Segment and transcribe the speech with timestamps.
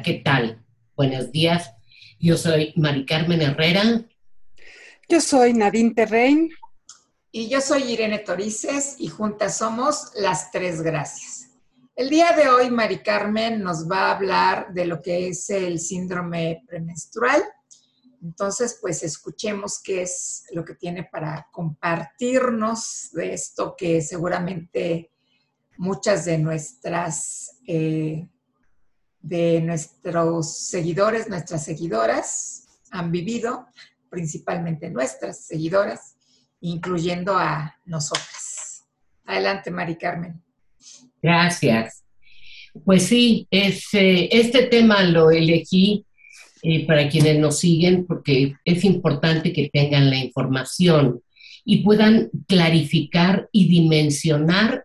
[0.00, 0.64] Hola, ¿qué tal?
[0.96, 1.74] Buenos días.
[2.18, 3.82] Yo soy Mari Carmen Herrera.
[5.10, 6.48] Yo soy Nadine Terrein.
[7.30, 11.50] Y yo soy Irene Torices y juntas somos las tres gracias.
[11.94, 15.78] El día de hoy, Mari Carmen nos va a hablar de lo que es el
[15.78, 17.42] síndrome premenstrual.
[18.22, 25.10] Entonces, pues escuchemos qué es lo que tiene para compartirnos de esto que seguramente
[25.76, 28.26] muchas de nuestras, eh,
[29.20, 33.66] de nuestros seguidores, nuestras seguidoras han vivido,
[34.08, 36.16] principalmente nuestras seguidoras
[36.60, 38.84] incluyendo a nosotras.
[39.24, 40.42] Adelante, Mari Carmen.
[41.22, 42.04] Gracias.
[42.84, 46.04] Pues sí, este tema lo elegí
[46.62, 51.22] eh, para quienes nos siguen porque es importante que tengan la información
[51.64, 54.84] y puedan clarificar y dimensionar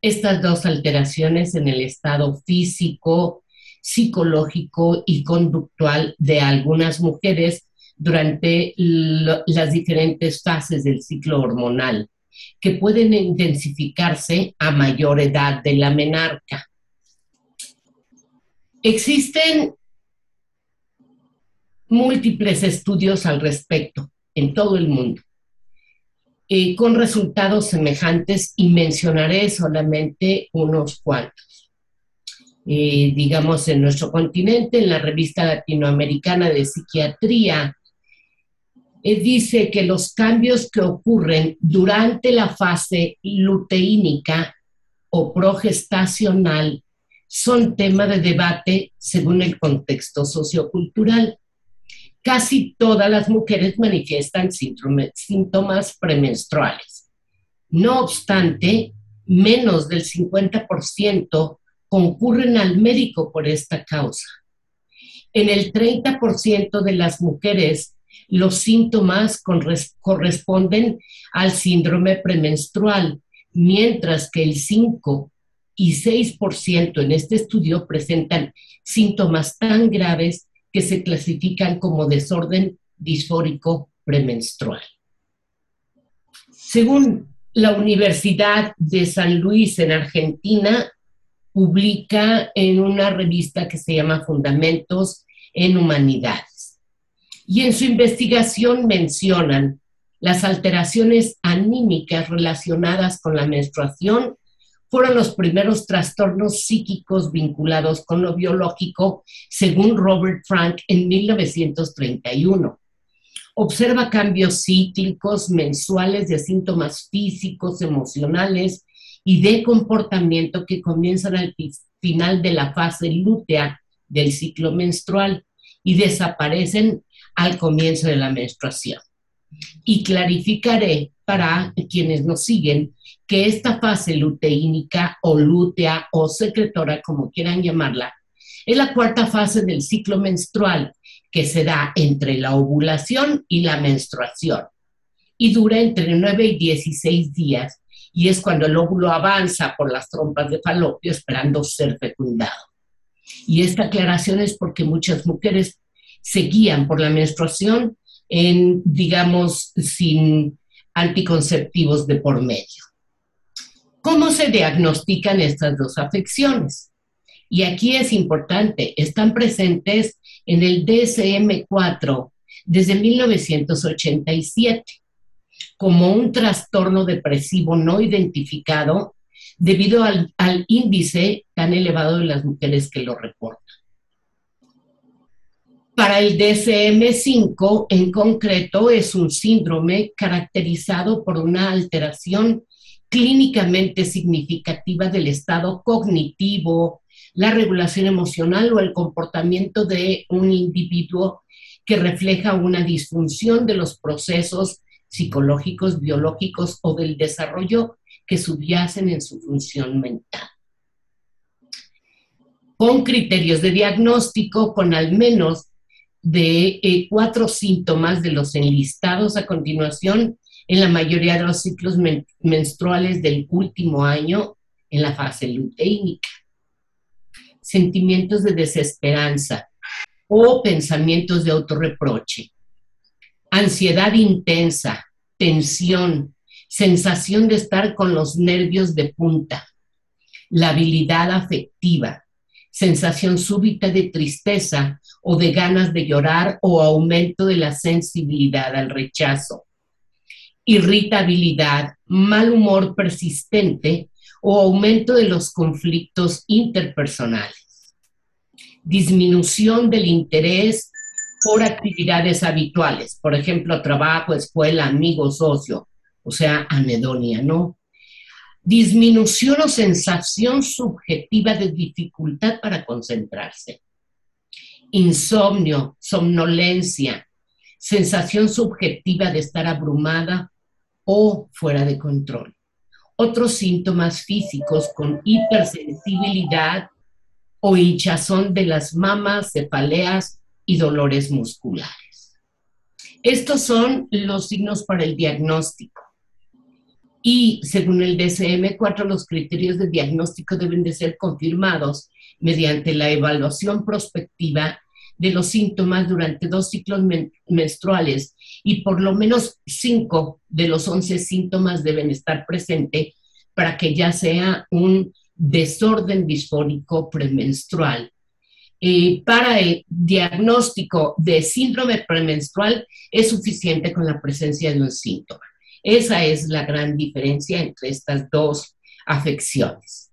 [0.00, 3.41] estas dos alteraciones en el estado físico,
[3.82, 12.08] psicológico y conductual de algunas mujeres durante las diferentes fases del ciclo hormonal,
[12.60, 16.66] que pueden intensificarse a mayor edad de la menarca.
[18.82, 19.74] Existen
[21.88, 25.20] múltiples estudios al respecto en todo el mundo,
[26.48, 31.51] eh, con resultados semejantes y mencionaré solamente unos cuantos.
[32.64, 37.76] Eh, digamos, en nuestro continente, en la revista latinoamericana de psiquiatría,
[39.02, 44.54] eh, dice que los cambios que ocurren durante la fase luteínica
[45.10, 46.84] o progestacional
[47.26, 51.38] son tema de debate según el contexto sociocultural.
[52.22, 57.10] Casi todas las mujeres manifiestan síntomas premenstruales.
[57.70, 58.92] No obstante,
[59.26, 61.58] menos del 50%
[61.92, 64.26] concurren al médico por esta causa.
[65.34, 67.94] En el 30% de las mujeres
[68.28, 69.42] los síntomas
[70.00, 71.00] corresponden
[71.34, 73.20] al síndrome premenstrual,
[73.52, 75.30] mientras que el 5
[75.74, 83.90] y 6% en este estudio presentan síntomas tan graves que se clasifican como desorden disfórico
[84.02, 84.80] premenstrual.
[86.50, 90.90] Según la Universidad de San Luis en Argentina,
[91.52, 96.40] publica en una revista que se llama Fundamentos en Humanidad
[97.46, 99.80] y en su investigación mencionan
[100.20, 104.36] las alteraciones anímicas relacionadas con la menstruación
[104.88, 112.78] fueron los primeros trastornos psíquicos vinculados con lo biológico, según Robert Frank en 1931.
[113.54, 118.84] Observa cambios cíclicos mensuales de síntomas físicos, emocionales
[119.24, 121.54] y de comportamiento que comienzan al
[122.00, 125.44] final de la fase lútea del ciclo menstrual
[125.84, 127.02] y desaparecen
[127.34, 129.00] al comienzo de la menstruación.
[129.84, 132.94] Y clarificaré para quienes nos siguen
[133.26, 138.12] que esta fase luteínica o lútea o secretora, como quieran llamarla,
[138.66, 140.92] es la cuarta fase del ciclo menstrual
[141.30, 144.62] que se da entre la ovulación y la menstruación
[145.38, 147.81] y dura entre 9 y 16 días
[148.12, 152.72] y es cuando el óvulo avanza por las trompas de falopio esperando ser fecundado.
[153.46, 155.78] Y esta aclaración es porque muchas mujeres
[156.20, 157.96] se guían por la menstruación
[158.28, 160.58] en, digamos, sin
[160.94, 162.66] anticonceptivos de por medio.
[164.00, 166.90] ¿Cómo se diagnostican estas dos afecciones?
[167.48, 172.30] Y aquí es importante, están presentes en el DSM-4
[172.64, 175.01] desde 1987
[175.76, 179.14] como un trastorno depresivo no identificado
[179.58, 183.62] debido al, al, índice tan elevado de las mujeres que lo reportan.
[185.94, 192.64] Para el DSM-5 en concreto es un síndrome caracterizado por una alteración
[193.08, 197.02] clínicamente significativa del estado cognitivo,
[197.34, 201.42] la regulación emocional o el comportamiento de un individuo
[201.84, 204.80] que refleja una disfunción de los procesos
[205.12, 210.48] psicológicos, biológicos o del desarrollo que subyacen en su función mental.
[212.76, 215.68] con criterios de diagnóstico con al menos
[216.20, 220.36] de eh, cuatro síntomas de los enlistados a continuación
[220.66, 221.96] en la mayoría de los ciclos
[222.40, 224.56] menstruales del último año
[224.90, 226.28] en la fase luteínica.
[227.60, 229.68] Sentimientos de desesperanza
[230.26, 232.50] o pensamientos de autorreproche.
[233.54, 235.04] Ansiedad intensa,
[235.36, 236.34] tensión,
[236.68, 239.68] sensación de estar con los nervios de punta,
[240.48, 242.24] la habilidad afectiva,
[242.70, 248.88] sensación súbita de tristeza o de ganas de llorar o aumento de la sensibilidad al
[248.88, 249.66] rechazo,
[250.64, 254.08] irritabilidad, mal humor persistente
[254.40, 257.94] o aumento de los conflictos interpersonales,
[258.82, 260.91] disminución del interés
[261.42, 265.88] por actividades habituales, por ejemplo, trabajo, escuela, amigos, socio,
[266.22, 267.78] o sea, anedonia, ¿no?
[268.62, 273.82] Disminución o sensación subjetiva de dificultad para concentrarse.
[274.92, 277.26] Insomnio, somnolencia,
[277.78, 280.52] sensación subjetiva de estar abrumada
[281.04, 282.54] o fuera de control.
[283.16, 286.90] Otros síntomas físicos con hipersensibilidad
[287.58, 292.32] o hinchazón de las mamas, cefaleas y dolores musculares.
[293.22, 296.02] Estos son los signos para el diagnóstico.
[297.22, 302.10] Y según el DCM4, los criterios de diagnóstico deben de ser confirmados
[302.40, 304.80] mediante la evaluación prospectiva
[305.16, 307.00] de los síntomas durante dos ciclos
[307.46, 313.14] menstruales y por lo menos cinco de los once síntomas deben estar presentes
[313.54, 318.10] para que ya sea un desorden disfórico premenstrual.
[318.84, 325.44] Eh, para el diagnóstico de síndrome premenstrual es suficiente con la presencia de un síntoma.
[325.84, 328.74] Esa es la gran diferencia entre estas dos
[329.06, 330.10] afecciones.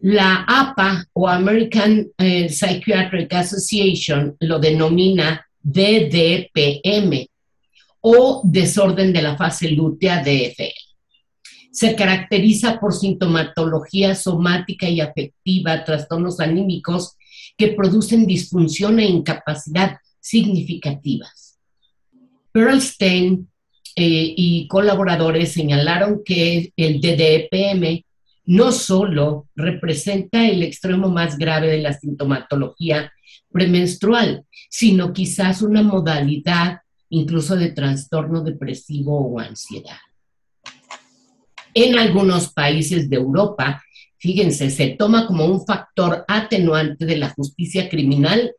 [0.00, 7.28] La APA o American eh, Psychiatric Association lo denomina DDPM
[8.00, 10.64] o desorden de la fase lútea DFL.
[11.70, 17.16] Se caracteriza por sintomatología somática y afectiva, trastornos anímicos
[17.62, 21.60] que producen disfunción e incapacidad significativas.
[22.50, 23.48] Perlstein
[23.94, 28.04] eh, y colaboradores señalaron que el DDPM
[28.46, 33.12] no solo representa el extremo más grave de la sintomatología
[33.52, 36.80] premenstrual, sino quizás una modalidad
[37.10, 39.98] incluso de trastorno depresivo o ansiedad.
[41.74, 43.84] En algunos países de Europa,
[44.22, 48.54] fíjense, se toma como un factor atenuante de la justicia criminal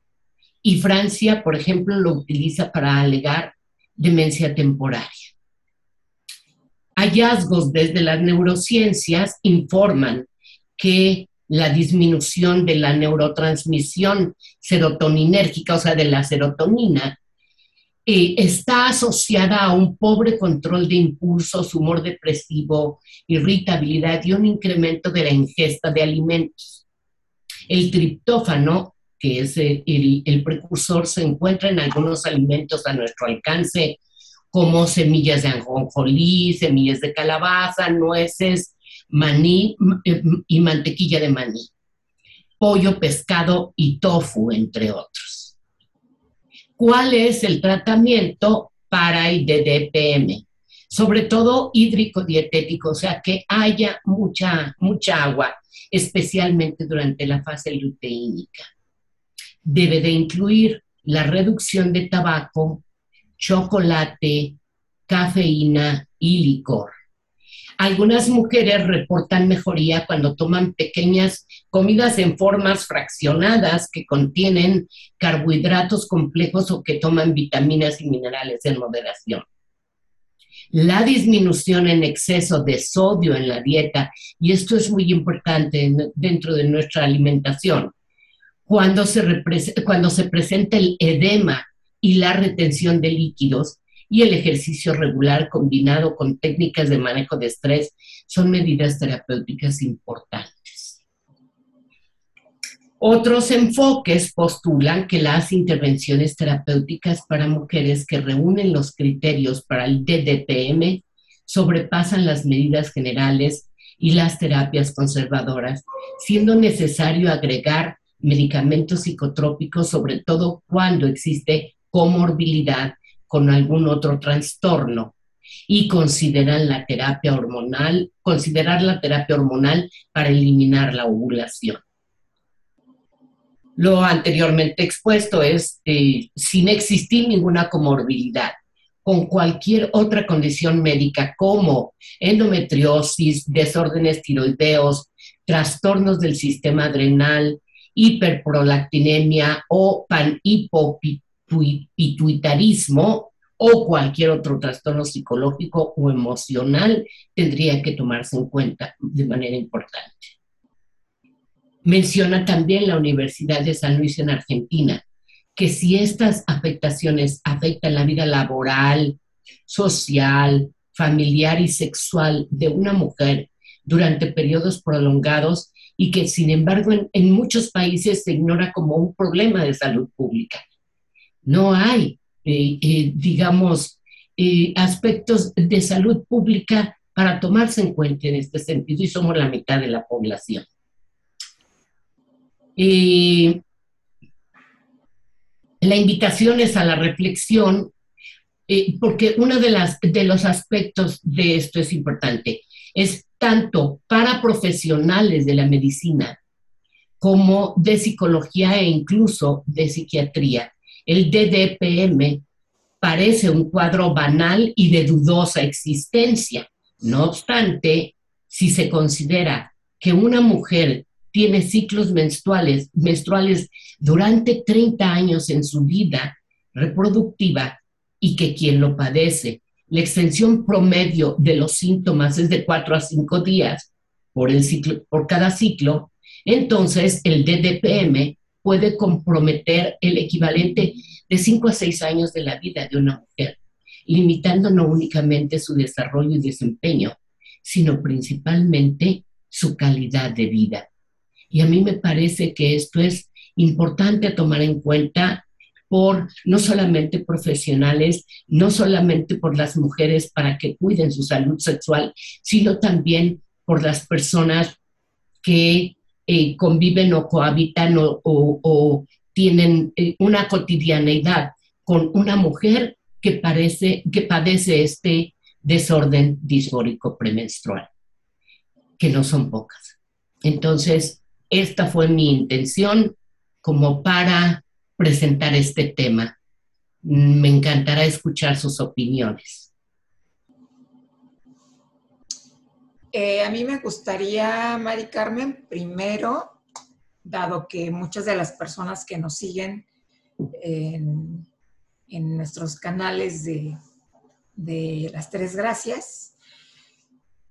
[0.61, 3.53] y Francia, por ejemplo, lo utiliza para alegar
[3.95, 5.07] demencia temporaria.
[6.97, 10.25] Hallazgos desde las neurociencias informan
[10.75, 17.17] que la disminución de la neurotransmisión serotoninérgica, o sea, de la serotonina,
[18.05, 25.23] está asociada a un pobre control de impulsos, humor depresivo, irritabilidad y un incremento de
[25.23, 26.85] la ingesta de alimentos.
[27.69, 29.83] El triptófano, que es el,
[30.25, 33.99] el precursor, se encuentra en algunos alimentos a nuestro alcance
[34.49, 38.75] como semillas de anjonjolí, semillas de calabaza, nueces,
[39.09, 39.75] maní
[40.05, 41.69] eh, y mantequilla de maní,
[42.59, 45.32] pollo, pescado y tofu, entre otros.
[46.85, 50.45] ¿Cuál es el tratamiento para el DDPM?
[50.89, 55.55] Sobre todo hídrico dietético, o sea, que haya mucha, mucha agua,
[55.89, 58.65] especialmente durante la fase luteínica.
[59.61, 62.83] Debe de incluir la reducción de tabaco,
[63.37, 64.57] chocolate,
[65.05, 66.91] cafeína y licor.
[67.77, 76.69] Algunas mujeres reportan mejoría cuando toman pequeñas comidas en formas fraccionadas que contienen carbohidratos complejos
[76.71, 79.43] o que toman vitaminas y minerales en moderación.
[80.69, 86.53] La disminución en exceso de sodio en la dieta, y esto es muy importante dentro
[86.55, 87.91] de nuestra alimentación,
[88.63, 89.23] cuando se,
[90.31, 91.65] presenta el edema
[92.01, 93.77] y la retención de líquidos
[94.09, 97.93] y el ejercicio regular combinado con técnicas de manejo de estrés
[98.27, 100.53] son medidas terapéuticas importantes.
[103.05, 110.05] Otros enfoques postulan que las intervenciones terapéuticas para mujeres que reúnen los criterios para el
[110.05, 111.03] DDPM
[111.43, 115.83] sobrepasan las medidas generales y las terapias conservadoras,
[116.25, 122.93] siendo necesario agregar medicamentos psicotrópicos, sobre todo cuando existe comorbilidad
[123.33, 125.15] con algún otro trastorno
[125.67, 131.79] y consideran la terapia hormonal, considerar la terapia hormonal para eliminar la ovulación.
[133.75, 138.51] lo anteriormente expuesto es eh, sin existir ninguna comorbilidad
[139.01, 145.09] con cualquier otra condición médica como endometriosis, desórdenes tiroideos,
[145.43, 147.59] trastornos del sistema adrenal,
[147.95, 150.05] hiperprolactinemia o
[151.53, 159.55] panhipopituitarismo o cualquier otro trastorno psicológico o emocional tendría que tomarse en cuenta de manera
[159.55, 160.27] importante.
[161.83, 165.03] Menciona también la Universidad de San Luis en Argentina,
[165.55, 169.19] que si estas afectaciones afectan la vida laboral,
[169.65, 173.49] social, familiar y sexual de una mujer
[173.83, 179.63] durante periodos prolongados y que sin embargo en, muchos países se ignora como un problema
[179.63, 180.59] de salud pública.
[181.43, 183.99] No hay, eh, eh, digamos,
[184.35, 189.49] eh, aspectos de salud pública para tomarse en cuenta en este sentido y somos la
[189.49, 190.65] mitad de la población.
[195.81, 197.91] la invitación es a la reflexión
[198.99, 202.61] porque uno de los aspectos de esto es importante,
[202.93, 206.39] es tanto para profesionales de la medicina
[207.23, 210.72] como de psicología e incluso de psiquiatría.
[211.05, 212.43] El DDPM
[212.99, 216.69] parece un cuadro banal y de dudosa existencia.
[216.99, 218.15] No obstante,
[218.47, 223.69] si se considera que una mujer tiene ciclos menstruales,
[223.99, 226.37] durante 30 años en su vida
[226.73, 227.79] reproductiva,
[228.19, 233.01] y que quien lo padece, la extensión promedio de los síntomas es de 4 a
[233.01, 233.91] 5 días
[234.31, 236.11] por, el ciclo, por cada ciclo,
[236.45, 240.95] entonces el DDPM puede comprometer el equivalente
[241.29, 243.59] de 5 a 6 años de la vida de una mujer,
[244.05, 247.15] limitando no únicamente su desarrollo y desempeño,
[247.61, 250.89] sino principalmente su calidad de vida.
[251.49, 255.45] Y a mí me parece que esto es importante tomar en cuenta
[255.87, 262.13] por no solamente profesionales, no solamente por las mujeres para que cuiden su salud sexual,
[262.41, 264.75] sino también por las personas
[265.43, 271.51] que eh, conviven o cohabitan o, tienen eh, una cotidianeidad
[271.83, 277.89] con una mujer que, parece, que padece este desorden disfórico premenstrual,
[278.97, 279.97] que no son pocas.
[280.43, 283.15] Entonces, esta fue mi intención
[283.61, 284.63] como para
[284.97, 286.37] presentar este tema.
[287.01, 289.62] Me encantará escuchar sus opiniones.
[293.15, 296.63] Eh, a mí me gustaría, Mari Carmen, primero,
[297.23, 299.85] dado que muchas de las personas que nos siguen
[300.63, 301.47] en,
[302.09, 303.77] nuestros canales de,
[305.13, 306.37] las tres gracias,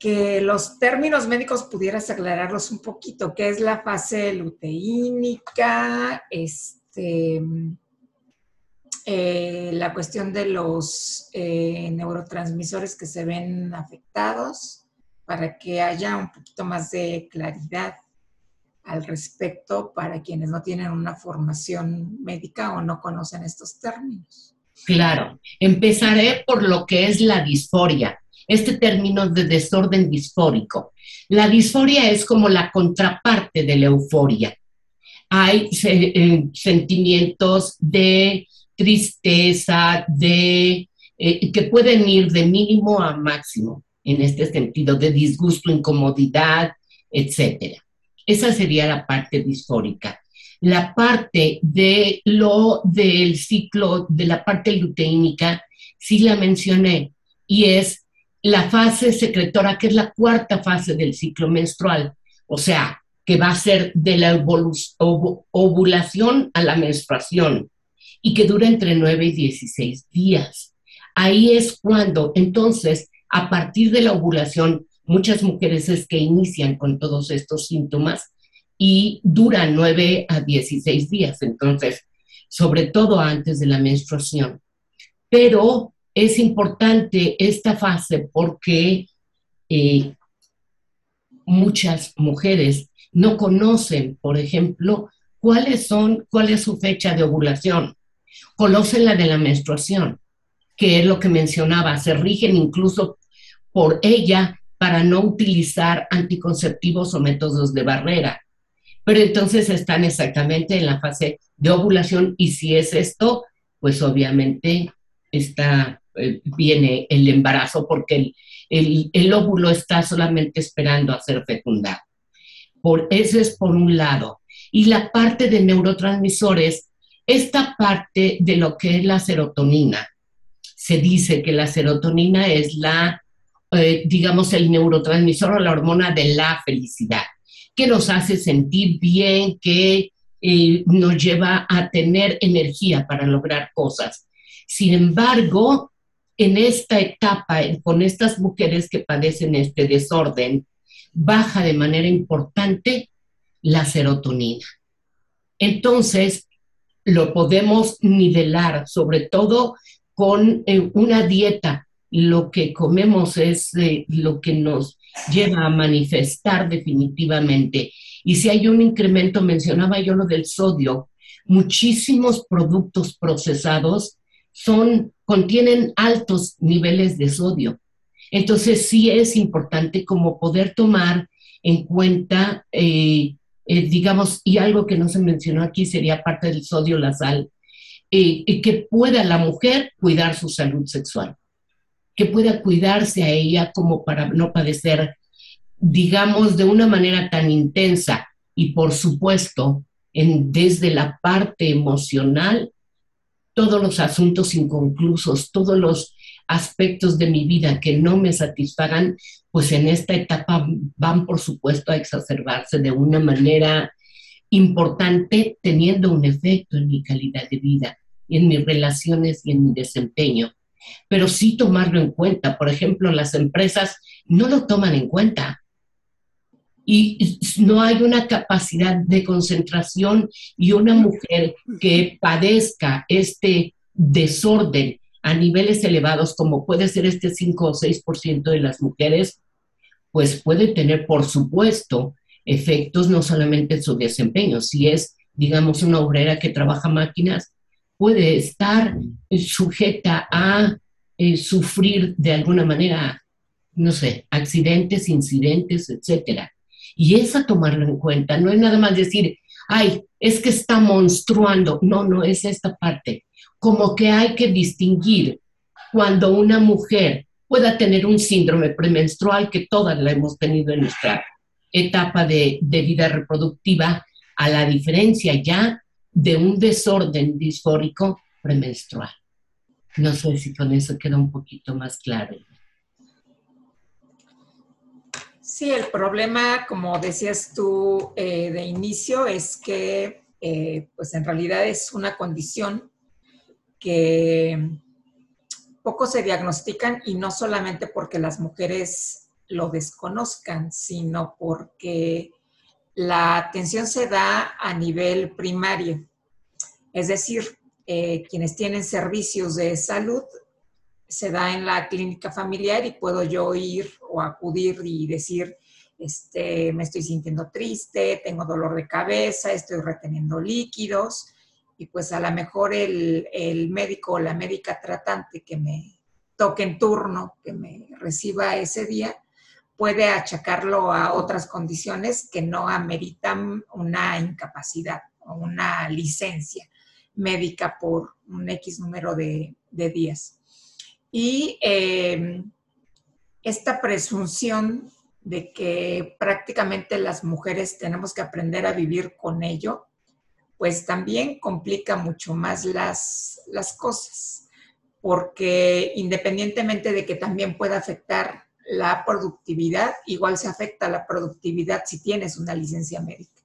[0.00, 7.40] que los términos médicos pudieras aclararlos un poquito, qué es la fase luteínica, este,
[9.06, 14.81] eh, la cuestión de los eh, neurotransmisores que se ven afectados
[15.32, 17.94] para que haya un poquito más de claridad
[18.84, 24.54] al respecto para quienes no tienen una formación médica o no conocen estos términos.
[24.84, 30.92] Claro, empezaré por lo que es la disforia, este término de desorden disfórico.
[31.28, 34.54] La disforia es como la contraparte de la euforia
[35.34, 38.46] hay eh, sentimientos de
[38.76, 45.70] tristeza, de, eh, que pueden ir de mínimo a máximo, en este sentido, de disgusto,
[45.70, 46.72] incomodidad,
[47.10, 47.78] etc.
[48.26, 50.20] Esa sería la parte disfórica.
[50.60, 55.62] La parte de lo del ciclo, de la parte luteínica,
[55.98, 57.12] sí la mencioné,
[57.46, 58.06] y es
[58.42, 62.14] la fase secretora, que es la cuarta fase del ciclo menstrual.
[62.46, 64.44] O sea, que va a ser de la
[65.52, 67.70] ovulación a la menstruación
[68.20, 70.74] y que dura entre 9 y 16 días.
[71.14, 76.98] Ahí es cuando, entonces, a partir de la ovulación, muchas mujeres es que inician con
[76.98, 78.32] todos estos síntomas
[78.76, 82.04] y duran 9 a 16 días, entonces,
[82.48, 84.60] sobre todo antes de la menstruación.
[85.30, 89.06] Pero es importante esta fase porque
[89.70, 90.14] eh,
[91.46, 95.08] muchas mujeres no conocen, por ejemplo,
[95.40, 97.94] cuáles son, cuál es su fecha de ovulación.
[98.56, 100.20] Conocen la de la menstruación,
[100.76, 103.16] que es lo que mencionaba, se rigen incluso
[103.72, 108.42] por ella para no utilizar anticonceptivos o métodos de barrera.
[109.04, 113.44] Pero entonces están exactamente en la fase de ovulación y si es esto,
[113.80, 114.92] pues obviamente
[115.30, 118.32] está, eh, viene el embarazo porque
[118.68, 121.98] el, el óvulo está solamente esperando a ser fecundado.
[122.80, 124.40] Por, ese es por un lado.
[124.72, 126.88] y la parte de neurotransmisores,
[127.26, 130.08] esta parte de lo que es la serotonina.
[130.74, 133.21] Se dice que la serotonina es la,
[133.72, 137.22] eh, digamos, el neurotransmisor o la hormona de la felicidad,
[137.74, 144.26] que nos hace sentir bien, que eh, nos lleva a tener energía para lograr cosas.
[144.66, 145.92] Sin embargo,
[146.36, 150.66] en esta etapa, con estas mujeres que padecen este desorden,
[151.12, 153.10] baja de manera importante
[153.60, 154.66] la serotonina.
[155.58, 156.48] Entonces,
[157.04, 159.76] lo podemos nivelar, sobre todo
[160.14, 161.86] con eh, una dieta.
[162.12, 163.72] Lo que comemos es
[164.08, 164.98] lo que nos
[165.32, 167.92] lleva a manifestar definitivamente.
[168.22, 171.08] Y si hay un incremento, mencionaba yo lo del sodio,
[171.46, 174.18] muchísimos productos procesados
[174.52, 177.80] son, contienen altos niveles de sodio.
[178.30, 181.28] Entonces sí es importante como poder tomar
[181.62, 183.34] en cuenta, eh,
[183.66, 187.50] eh, digamos, y algo que no se mencionó aquí sería parte del sodio, la sal,
[188.10, 191.36] eh, que pueda la mujer cuidar su salud sexual,
[192.14, 195.16] que pueda cuidarse a ella como para no padecer,
[195.78, 202.70] digamos, de una manera tan intensa y por supuesto, en, desde la parte emocional,
[203.54, 206.14] todos los asuntos inconclusos, todos los
[206.46, 209.16] aspectos de mi vida que no me satisfagan,
[209.50, 210.66] pues en esta etapa
[210.96, 213.92] van, por supuesto, a exacerbarse de una manera
[214.50, 219.72] importante, teniendo un efecto en mi calidad de vida, en mis relaciones y en mi
[219.72, 220.52] desempeño.
[221.08, 222.58] Pero sí tomarlo en cuenta.
[222.58, 223.96] Por ejemplo, las empresas
[224.26, 225.62] no lo toman en cuenta.
[226.84, 235.34] Y no hay una capacidad de concentración y una mujer que padezca este desorden a
[235.34, 239.40] niveles elevados, como puede ser este 5 o 6% de las mujeres,
[240.10, 244.60] pues puede tener, por supuesto, efectos no solamente en su desempeño.
[244.60, 247.52] Si es, digamos, una obrera que trabaja máquinas,
[248.02, 248.96] puede estar
[249.38, 250.76] sujeta a
[251.16, 253.22] eh, sufrir de alguna manera,
[253.76, 256.50] no sé, accidentes, incidentes, etcétera.
[256.96, 259.38] Y es a tomarlo en cuenta, no es nada más decir,
[259.68, 261.78] ay, es que está monstruando.
[261.82, 263.24] No, no es esta parte
[263.62, 265.38] como que hay que distinguir
[265.92, 271.24] cuando una mujer pueda tener un síndrome premenstrual, que todas la hemos tenido en nuestra
[271.70, 274.04] etapa de, vida reproductiva,
[274.36, 275.80] a la diferencia ya
[276.12, 279.10] de un desorden disfórico premenstrual.
[279.96, 282.36] No sé si con eso queda un poquito más claro.
[285.40, 291.66] Sí, el problema, como decías tú eh, de inicio, es que eh, pues en realidad
[291.66, 292.90] es una condición
[293.78, 294.80] que
[295.82, 302.30] poco se diagnostican y no solamente porque las mujeres lo desconozcan, sino porque
[302.94, 306.06] la atención se da a nivel primario.
[306.92, 310.22] Es decir, eh, quienes tienen servicios de salud
[311.08, 315.56] se da en la clínica familiar y puedo yo ir o acudir y decir,
[315.98, 321.26] este, me estoy sintiendo triste, tengo dolor de cabeza, estoy reteniendo líquidos
[321.76, 326.00] y pues a lo mejor el, médico o la médica tratante que me
[326.36, 329.21] toque en turno, que me reciba ese día,
[329.76, 336.68] puede achacarlo a otras condiciones que no ameritan una incapacidad o una licencia
[337.14, 340.38] médica por un X número de, días.
[341.10, 342.42] Y eh,
[343.42, 349.86] esta presunción de que prácticamente las mujeres tenemos que aprender a vivir con ello,
[350.58, 354.48] pues también complica mucho más las, las cosas,
[355.00, 362.02] porque independientemente de que también pueda afectar la productividad, igual se afecta la productividad si
[362.02, 363.42] tienes una licencia médica.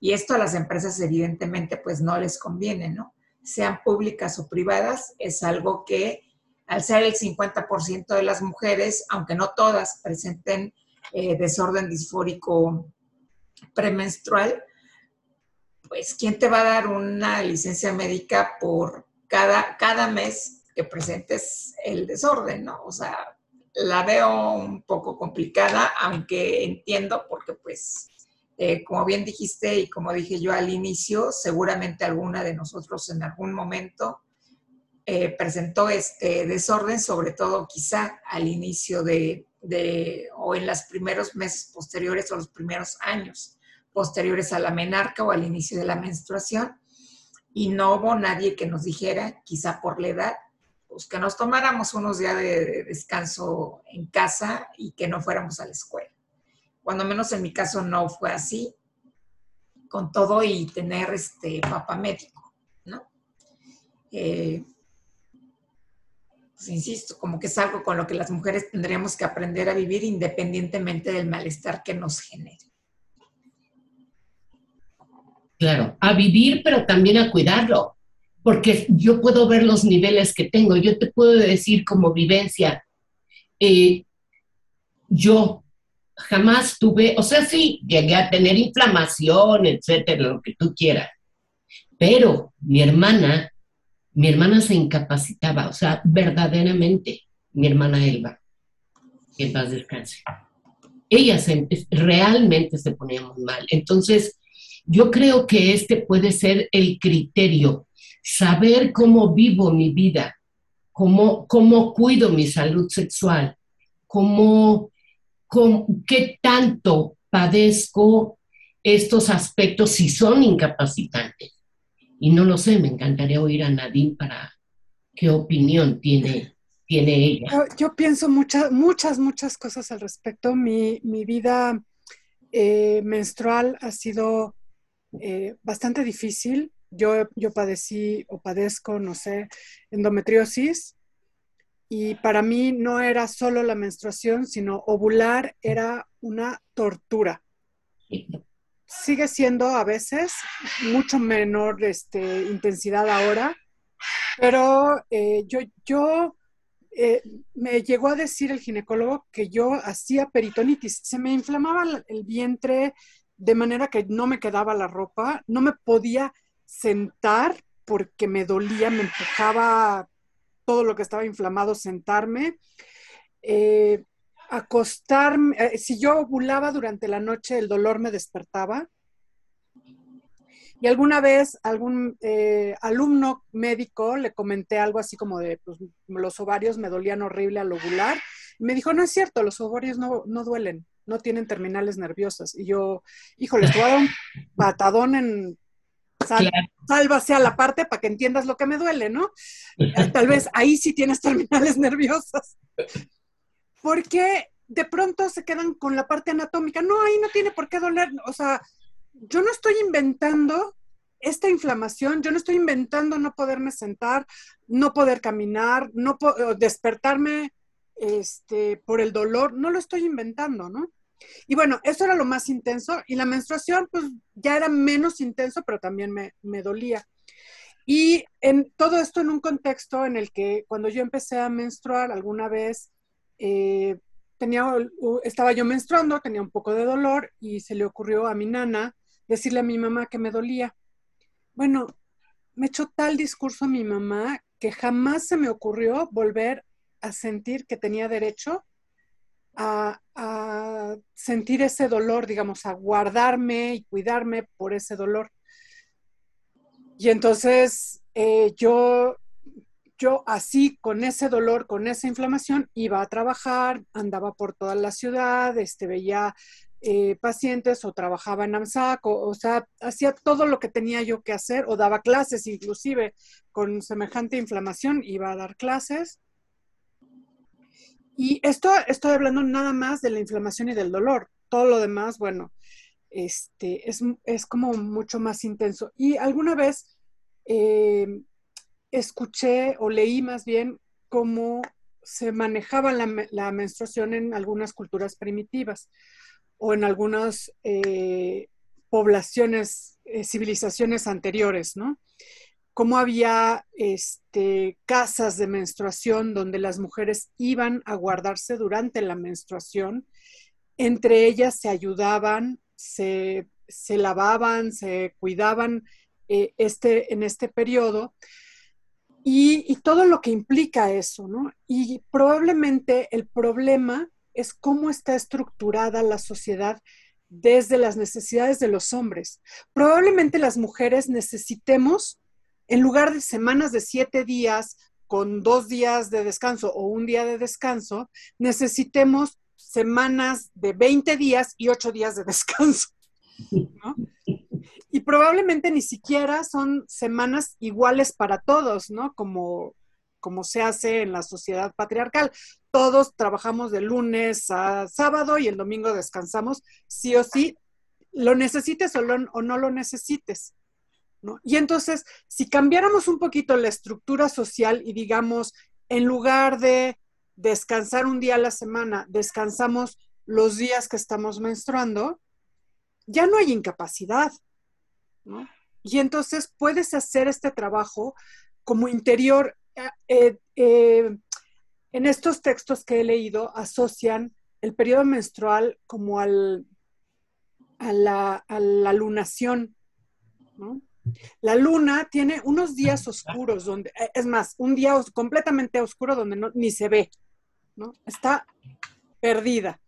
[0.00, 3.14] Y esto a las empresas evidentemente pues no les conviene, ¿no?
[3.42, 6.22] Sean públicas o privadas, es algo que
[6.66, 10.74] al ser el 50% de las mujeres, aunque no todas presenten
[11.12, 12.92] eh, desorden disfórico
[13.74, 14.62] premenstrual,
[15.88, 21.74] pues, ¿quién te va a dar una licencia médica por cada, cada mes que presentes
[21.84, 22.82] el desorden, no?
[22.84, 23.35] O sea,
[23.76, 28.08] la veo un poco complicada, aunque entiendo porque, pues,
[28.56, 33.22] eh, como bien dijiste y como dije yo al inicio, seguramente alguna de nosotros en
[33.22, 34.22] algún momento
[35.04, 41.36] eh, presentó este desorden, sobre todo quizá al inicio de, de, o en los primeros
[41.36, 43.58] meses posteriores o los primeros años
[43.92, 46.80] posteriores a la menarca o al inicio de la menstruación.
[47.52, 50.32] Y no hubo nadie que nos dijera, quizá por la edad,
[50.96, 55.66] pues que nos tomáramos unos días de descanso en casa y que no fuéramos a
[55.66, 56.08] la escuela.
[56.82, 58.74] Cuando menos en mi caso no fue así.
[59.90, 62.54] con todo y tener este papá médico,
[62.86, 63.06] ¿no?
[64.10, 64.64] Eh,
[66.54, 69.74] pues insisto, como que es algo con lo que las mujeres tendríamos que aprender a
[69.74, 72.72] vivir independientemente del malestar que nos genere.
[75.58, 77.95] Claro, a vivir, pero también a cuidarlo,
[78.46, 80.76] porque yo puedo ver los niveles que tengo.
[80.76, 82.84] Yo te puedo decir como vivencia,
[83.58, 84.04] eh,
[85.08, 85.64] yo
[86.14, 91.08] jamás tuve, o sea, sí, llegué a tener inflamación, etcétera, lo que tú quieras,
[91.98, 93.50] pero mi hermana,
[94.12, 98.38] mi hermana se incapacitaba, o sea, verdaderamente, mi hermana Elba,
[99.36, 100.18] que en paz descanse.
[101.10, 101.36] Ella
[101.90, 103.66] realmente se ponía muy mal.
[103.70, 104.38] Entonces,
[104.84, 107.88] yo creo que este puede ser el criterio,
[108.26, 110.36] saber cómo vivo mi vida,
[110.90, 113.56] cómo, cómo cuido mi salud sexual,
[114.04, 114.90] cómo,
[116.04, 118.40] qué tanto padezco
[118.82, 121.52] estos aspectos si son incapacitantes.
[122.18, 124.52] Y no lo sé, me encantaría oír a Nadine para
[125.14, 127.68] qué opinión tiene, tiene ella.
[127.78, 130.56] Yo, pienso muchas, muchas, muchas cosas al respecto.
[130.56, 131.80] Mi, vida
[132.50, 134.56] eh, menstrual ha sido
[135.20, 136.72] eh, bastante difícil.
[136.90, 139.48] Yo, yo padecí o padezco, no sé,
[139.90, 140.96] endometriosis
[141.88, 147.42] y para mí no era solo la menstruación, sino ovular era una tortura.
[148.86, 150.32] Sigue siendo a veces
[150.92, 153.56] mucho menor este, intensidad ahora,
[154.38, 156.36] pero eh, yo, yo
[156.96, 157.22] eh,
[157.54, 162.94] me llegó a decir el ginecólogo que yo hacía peritonitis, se me inflamaba el vientre,
[163.36, 166.32] de manera que no me quedaba la ropa, no me podía
[166.66, 170.08] sentar porque me dolía, me empujaba
[170.64, 172.58] todo lo que estaba inflamado, sentarme,
[173.40, 174.04] eh,
[174.50, 178.88] acostarme, eh, si yo ovulaba durante la noche, el dolor me despertaba.
[180.78, 186.38] Y alguna vez algún eh, alumno médico le comenté algo así como de, pues los
[186.38, 188.18] ovarios me dolían horrible al ovular.
[188.58, 192.54] Me dijo, no es cierto, los ovarios no, no duelen no tienen terminales nerviosas.
[192.54, 193.02] Y yo,
[193.38, 194.08] híjole, te voy un
[194.56, 195.58] patadón en
[196.26, 196.50] sal,
[196.86, 199.30] sálvase a la parte para que entiendas lo que me duele, ¿no?
[200.12, 202.56] Tal vez ahí sí tienes terminales nerviosas.
[203.82, 206.82] Porque de pronto se quedan con la parte anatómica.
[206.82, 208.10] No, ahí no tiene por qué doler.
[208.26, 208.60] O sea,
[209.12, 210.76] yo no estoy inventando
[211.20, 214.26] esta inflamación, yo no estoy inventando no poderme sentar,
[214.66, 216.18] no poder caminar, no
[216.58, 217.52] despertarme
[217.96, 220.90] este, por el dolor, no lo estoy inventando, ¿no?
[221.46, 225.62] Y bueno, eso era lo más intenso y la menstruación pues ya era menos intenso,
[225.64, 227.06] pero también me, dolía.
[227.86, 232.10] Y en todo esto en un contexto en el que cuando yo empecé a menstruar
[232.10, 232.90] alguna vez,
[233.38, 233.98] eh,
[234.38, 234.66] tenía,
[235.22, 238.96] estaba yo menstruando, tenía un poco de dolor y se le ocurrió a mi nana
[239.28, 240.74] decirle a mi mamá que me dolía.
[241.54, 241.86] Bueno,
[242.54, 246.64] me echó tal discurso a mi mamá que jamás se me ocurrió volver
[247.00, 248.64] a sentir que tenía derecho
[249.56, 250.00] a,
[251.14, 255.30] sentir ese dolor, digamos, a guardarme y cuidarme por ese dolor.
[256.98, 259.16] Y entonces eh, yo,
[259.98, 264.92] yo así, con ese dolor, con esa inflamación, iba a trabajar, andaba por toda la
[264.92, 266.34] ciudad, este, veía
[266.80, 271.22] eh, pacientes o trabajaba en AMSAC, o, o, sea, hacía todo lo que tenía yo
[271.22, 273.14] que hacer, o daba clases inclusive
[273.52, 276.20] con semejante inflamación, iba a dar clases.
[278.16, 281.28] Y esto estoy hablando nada más de la inflamación y del dolor.
[281.48, 282.52] Todo lo demás, bueno,
[283.10, 285.92] este, es, es como mucho más intenso.
[285.96, 286.96] Y alguna vez
[287.44, 288.06] eh,
[288.90, 291.62] escuché o leí más bien cómo
[292.02, 295.90] se manejaba la, menstruación en algunas culturas primitivas
[296.56, 298.48] o en algunas eh,
[298.90, 301.98] poblaciones, eh, civilizaciones anteriores, ¿no?
[302.76, 310.06] Cómo había este, casas de menstruación donde las mujeres iban a guardarse durante la menstruación.
[310.76, 313.48] Entre ellas se ayudaban, se,
[313.88, 315.84] lavaban, se cuidaban
[316.28, 318.14] eh, este, en este periodo.
[319.24, 321.50] Y, y, todo lo que implica eso, ¿no?
[321.66, 326.82] Y probablemente el problema es cómo está estructurada la sociedad
[327.30, 329.40] desde las necesidades de los hombres.
[329.72, 332.20] Probablemente las mujeres necesitemos
[332.68, 334.76] en lugar de semanas de siete días
[335.06, 341.54] con dos días de descanso o un día de descanso, necesitemos semanas de 20 días
[341.56, 342.88] y ocho días de descanso.
[344.90, 349.12] Y probablemente ni siquiera son semanas iguales para todos, ¿no?
[349.14, 349.74] Como,
[350.20, 352.32] como se hace en la sociedad patriarcal.
[352.70, 357.56] Todos trabajamos de lunes a sábado y el domingo descansamos, sí o sí,
[358.12, 359.00] lo necesites o,
[359.32, 360.54] o no lo necesites.
[361.44, 365.52] Y entonces, si cambiáramos un poquito la estructura social y digamos,
[365.88, 366.98] en lugar de
[367.36, 372.20] descansar un día a la semana, descansamos los días que estamos menstruando,
[373.06, 374.32] ya no hay incapacidad.
[375.82, 378.14] Y entonces puedes hacer este trabajo
[378.64, 379.56] como interior.
[379.74, 381.16] Eh, eh, eh,
[381.92, 386.66] en estos textos que he leído asocian el periodo menstrual como al,
[387.78, 389.76] a, la, a la lunación.
[390.56, 390.82] ¿no?
[391.40, 396.70] La luna tiene unos días oscuros donde, es más, un día completamente oscuro donde ni
[396.70, 397.10] se ve,
[397.76, 397.92] ¿no?
[398.04, 398.46] Está
[399.20, 399.80] perdida.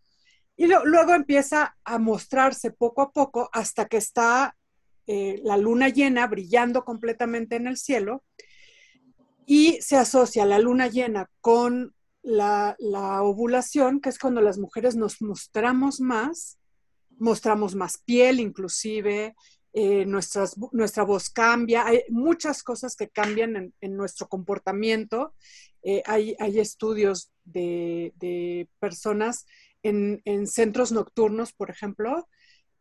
[0.55, 4.57] Y luego empieza a mostrarse poco a poco hasta que está
[5.07, 8.23] eh, la luna llena brillando completamente en el cielo
[9.45, 12.75] y se asocia la luna llena con la,
[13.23, 16.59] ovulación, que es cuando las mujeres nos mostramos más,
[17.17, 19.35] mostramos más piel inclusive,
[19.73, 25.33] eh, nuestra voz cambia, hay muchas cosas que cambian en, nuestro comportamiento.
[25.83, 29.45] Eh, hay, estudios de, personas
[29.83, 32.27] en, centros nocturnos, por ejemplo,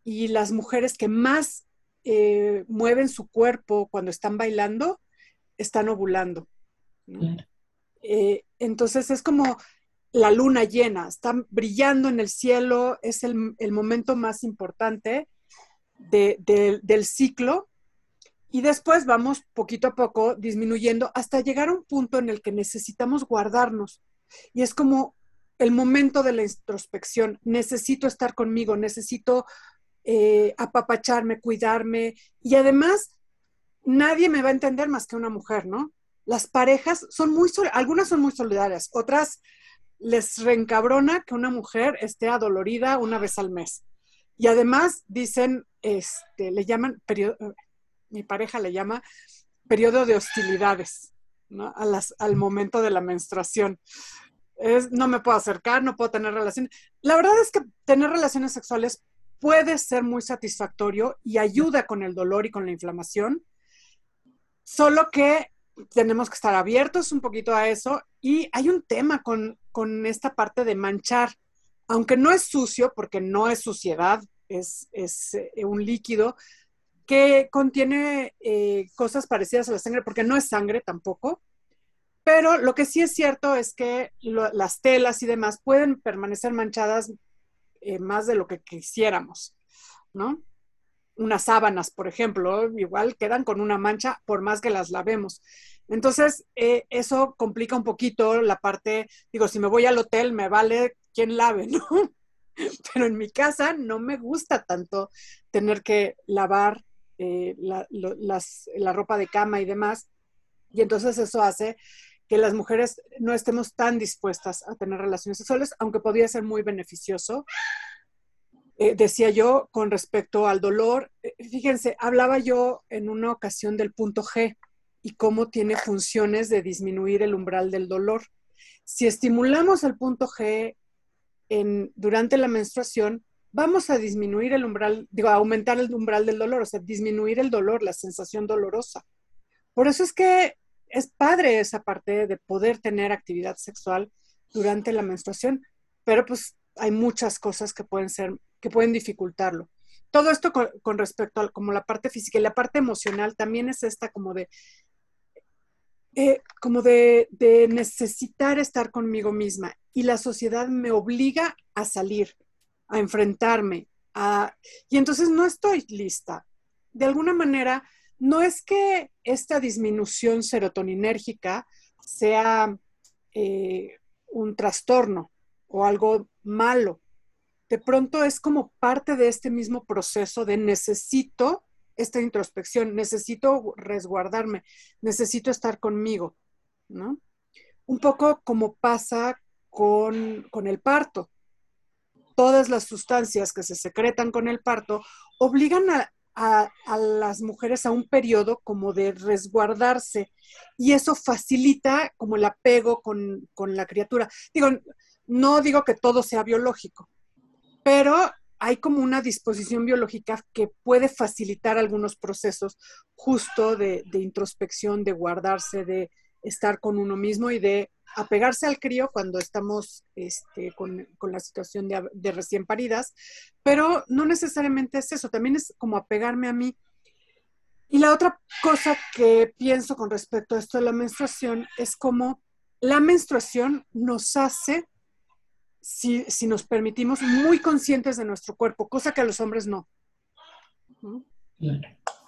[0.04, 1.66] y las mujeres que más
[2.04, 5.00] eh, mueven su cuerpo cuando están bailando,
[5.58, 6.48] están ovulando.
[8.02, 9.58] Eh, entonces es como
[10.12, 15.28] la luna llena, está brillando en el cielo, es el, momento más importante
[15.98, 17.68] del ciclo
[18.50, 22.52] y después vamos poquito a poco disminuyendo hasta llegar a un punto en el que
[22.52, 24.02] necesitamos guardarnos.
[24.54, 25.14] Y es como
[25.58, 27.38] el momento de la introspección.
[27.42, 29.44] Necesito estar conmigo, necesito
[30.04, 32.14] eh, apapacharme, cuidarme.
[32.40, 33.12] Y además,
[33.84, 35.92] nadie me va a entender más que una mujer, ¿no?
[36.24, 39.40] Las parejas son muy, algunas son muy solidarias, otras
[39.98, 43.82] les reencabrona que una mujer esté adolorida una vez al mes.
[44.36, 47.36] Y además dicen, este, le llaman, periodo,
[48.10, 49.02] mi pareja le llama
[49.68, 51.12] periodo de hostilidades,
[51.48, 51.72] ¿no?
[51.76, 53.78] A las, al momento de la menstruación
[54.56, 56.70] es no me puedo acercar, no puedo tener relaciones.
[57.00, 59.02] La verdad es que tener relaciones sexuales
[59.38, 63.44] puede ser muy satisfactorio y ayuda con el dolor y con la inflamación,
[64.64, 65.52] solo que
[65.90, 69.58] tenemos que estar abiertos un poquito a eso y hay un tema con,
[70.06, 71.30] esta parte de manchar,
[71.86, 76.36] aunque no es sucio, porque no es suciedad, es, eh, un líquido
[77.06, 81.42] que contiene eh, cosas parecidas a la sangre, porque no es sangre tampoco,
[82.22, 87.12] pero lo que sí es cierto es que las telas y demás pueden permanecer manchadas
[87.80, 89.56] eh, más de lo que quisiéramos,
[90.12, 90.42] ¿no?
[91.16, 95.40] Unas sábanas, por ejemplo, igual quedan con una mancha por más que las lavemos.
[95.88, 100.98] Entonces, eso complica un poquito la parte, digo, si me voy al hotel, me vale
[101.14, 102.12] quien lave, ¿no?
[102.94, 105.10] Pero en mi casa no me gusta tanto
[105.50, 106.82] tener que lavar
[107.18, 110.08] eh, la, ropa de cama y demás.
[110.72, 111.76] Y entonces eso hace
[112.28, 116.62] que las mujeres no estemos tan dispuestas a tener relaciones sexuales, aunque podría ser muy
[116.62, 117.46] beneficioso.
[118.76, 123.92] Eh, decía yo con respecto al dolor, eh, fíjense, hablaba yo en una ocasión del
[123.92, 124.56] punto G
[125.02, 128.22] y cómo tiene funciones de disminuir el umbral del dolor.
[128.84, 130.76] Si estimulamos el punto G
[131.48, 136.62] en, durante la menstruación, vamos a disminuir el umbral, digo, aumentar el umbral del dolor,
[136.62, 139.04] o sea, disminuir el dolor, la sensación dolorosa.
[139.74, 140.54] Por eso es que
[140.88, 144.10] es padre esa parte de poder tener actividad sexual
[144.52, 145.62] durante la menstruación,
[146.04, 149.68] pero pues hay muchas cosas que pueden ser, que pueden dificultarlo.
[150.10, 153.82] Todo esto con, respecto a como la parte física y la parte emocional también es
[153.82, 154.48] esta como de,
[156.14, 162.36] eh, como de, de, necesitar estar conmigo misma y la sociedad me obliga a salir,
[162.86, 164.54] a enfrentarme, a,
[164.88, 166.46] y entonces no estoy lista.
[166.92, 167.82] De alguna manera,
[168.20, 171.66] no es que esta disminución serotoninérgica
[172.00, 172.78] sea
[173.34, 175.32] eh, un trastorno
[175.66, 177.00] o algo malo.
[177.68, 181.64] De pronto es como parte de este mismo proceso de necesito
[181.96, 184.62] esta introspección, necesito resguardarme,
[185.00, 186.36] necesito estar conmigo,
[186.86, 187.18] ¿no?
[187.86, 189.40] Un poco como pasa
[189.78, 191.30] con, con el parto.
[192.34, 195.04] Todas las sustancias que se secretan con el parto
[195.38, 200.32] obligan a, a, las mujeres a un periodo como de resguardarse
[200.76, 204.28] y eso facilita como el apego con, la criatura.
[204.52, 204.68] Digo,
[205.28, 207.08] no digo que todo sea biológico,
[207.84, 208.16] pero
[208.58, 212.78] hay como una disposición biológica que puede facilitar algunos procesos
[213.14, 216.10] justo de, introspección, de guardarse, de
[216.42, 221.88] estar con uno mismo y de apegarse al crío cuando estamos este, con, la situación
[221.88, 223.14] de, de, recién paridas,
[223.62, 226.76] pero no necesariamente es eso, también es como apegarme a mí.
[227.88, 232.42] Y la otra cosa que pienso con respecto a esto de la menstruación es como
[232.80, 234.88] la menstruación nos hace,
[235.80, 239.88] si, nos permitimos, muy conscientes de nuestro cuerpo, cosa que a los hombres no.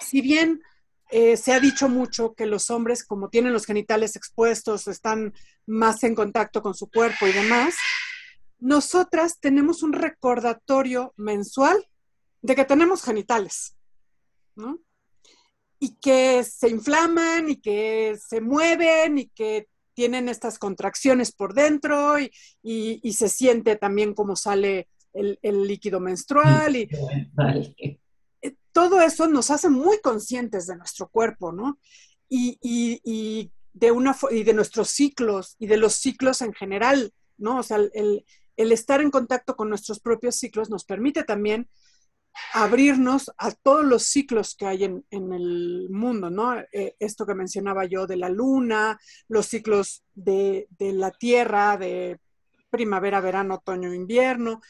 [0.01, 0.63] Si bien
[1.13, 5.33] eh, se ha dicho mucho que los hombres, como tienen los genitales expuestos, están
[5.67, 7.75] más en contacto con su cuerpo y demás,
[8.59, 11.85] nosotras tenemos un recordatorio mensual
[12.43, 13.77] de que tenemos genitales,
[15.79, 22.17] Y que se inflaman y que se mueven y que tienen estas contracciones por dentro
[22.19, 26.89] y, se siente también cómo sale el, líquido menstrual y
[28.73, 31.79] todo eso nos hace muy conscientes de nuestro cuerpo, ¿no?
[32.29, 37.59] Y, de una, y de nuestros ciclos y de los ciclos en general, ¿no?
[37.59, 38.25] O sea, el,
[38.57, 41.69] estar en contacto con nuestros propios ciclos nos permite también
[42.53, 46.57] abrirnos a todos los ciclos que hay en, el mundo, ¿no?
[46.73, 52.21] Eh, esto que mencionaba yo de la luna, los ciclos de, de, la tierra, de
[52.71, 54.61] primavera, verano, otoño, invierno.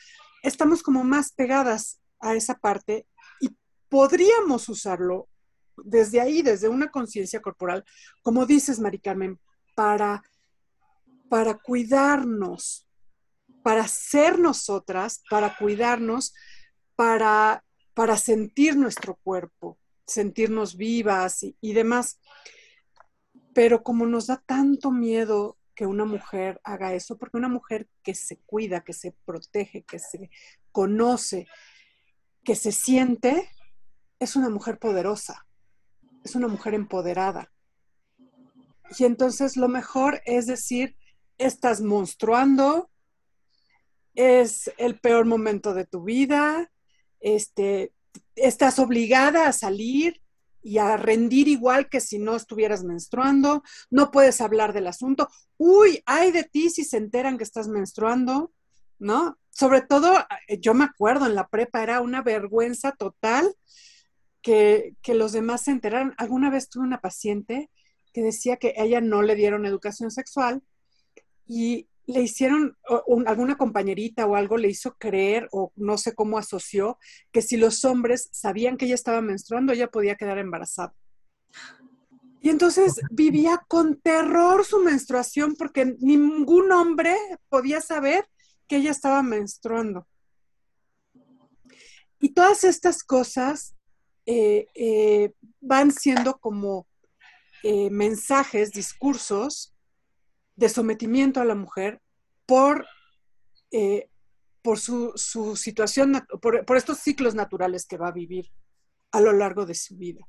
[0.43, 3.10] Estamos como más pegadas a esa parte y
[3.91, 5.29] podríamos usarlo
[5.77, 7.85] desde ahí, desde una conciencia corporal,
[8.23, 9.39] como dices, Mari Carmen,
[9.75, 10.23] para,
[11.29, 12.89] para cuidarnos,
[13.63, 16.35] para ser nosotras, para cuidarnos,
[16.97, 22.21] para, para sentir nuestro cuerpo, sentirnos vivas y, demás.
[23.55, 28.15] Pero como nos da tanto miedo que una mujer haga eso, porque una mujer que
[28.15, 30.31] se cuida, que se protege, que se
[30.73, 31.47] conoce,
[32.45, 33.51] que se siente,
[34.21, 35.47] es una mujer poderosa,
[36.23, 37.51] es una mujer empoderada.
[38.97, 40.97] Y entonces lo mejor es decir,
[41.39, 42.91] estás monstruando,
[44.15, 46.71] es el peor momento de tu vida,
[47.21, 47.93] este,
[48.37, 50.21] estás obligada a salir
[50.63, 55.29] y a rendir igual que si no estuvieras menstruando, no puedes hablar del asunto.
[55.57, 58.53] Uy, ay de ti si se enteran que estás menstruando,
[58.99, 59.39] ¿no?
[59.49, 63.55] Sobre todo, eh, yo me acuerdo en la prepa, era una vergüenza total
[64.43, 66.15] que, que los demás se enteraran.
[66.19, 67.71] Alguna vez tuve una paciente
[68.13, 70.63] que decía que a ella no le dieron educación sexual
[71.47, 72.77] y le hicieron,
[73.27, 76.99] alguna compañerita o algo le hizo creer, o no sé cómo asoció,
[77.33, 80.95] que si los hombres sabían que ella estaba menstruando, ella podía quedar embarazada.
[82.41, 87.17] Y entonces vivía con terror su menstruación porque ningún hombre
[87.49, 88.27] podía saber
[88.67, 90.07] que ella estaba menstruando.
[92.19, 93.75] Y todas estas cosas
[94.33, 96.87] eh, eh, van siendo como
[97.65, 99.75] eh, mensajes, discursos
[100.55, 102.01] de sometimiento a la mujer
[102.47, 102.87] por,
[104.63, 105.13] por su,
[105.57, 108.53] situación, por, por, estos ciclos naturales que va a vivir
[109.11, 110.25] a lo largo de su vida.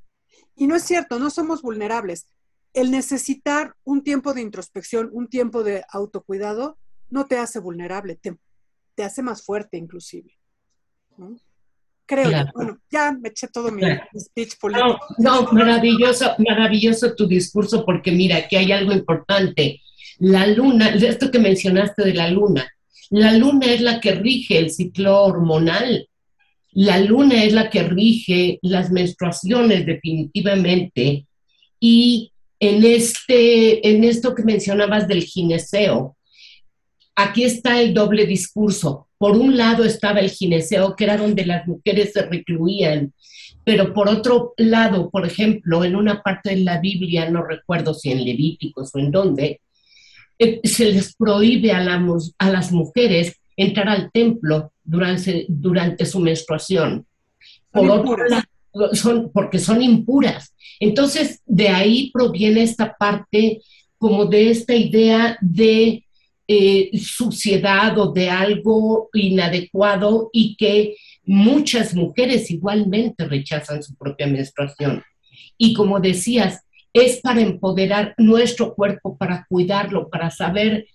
[0.56, 2.26] Y no es cierto, no somos vulnerables.
[2.72, 6.76] El necesitar un tiempo de introspección, un tiempo de autocuidado,
[7.08, 8.36] no te hace vulnerable, te,
[8.96, 10.36] te hace más fuerte inclusive.
[12.06, 13.82] Creo Bueno, ya me eché todo mi,
[14.18, 14.98] speech político.
[15.18, 19.80] No, no, maravilloso, maravilloso tu discurso porque mira, aquí hay algo importante.
[20.18, 22.68] La luna, esto que mencionaste de la luna,
[23.10, 26.08] la luna es la que rige el ciclo hormonal,
[26.72, 31.26] la luna es la que rige las menstruaciones definitivamente.
[31.78, 36.16] Y en, este, en esto que mencionabas del gineceo,
[37.14, 39.08] aquí está el doble discurso.
[39.22, 43.12] Por un lado estaba el gineceo, que era donde las mujeres se recluían,
[43.62, 48.10] pero por otro lado, por ejemplo, en una parte de la Biblia, no recuerdo si
[48.10, 49.60] en Levíticos o en dónde,
[50.40, 52.04] eh, se les prohíbe a,
[52.38, 57.06] a, las mujeres entrar al templo durante, durante su menstruación.
[57.70, 60.52] Por otro lado, son, porque son impuras.
[60.80, 63.60] Entonces, de ahí proviene esta parte
[63.98, 66.04] como de esta idea de
[66.54, 75.02] eh, suciedad o de algo inadecuado y que muchas mujeres igualmente rechazan su propia menstruación.
[75.56, 76.60] Y como decías,
[76.92, 80.86] es para empoderar nuestro cuerpo, para cuidarlo, para saber.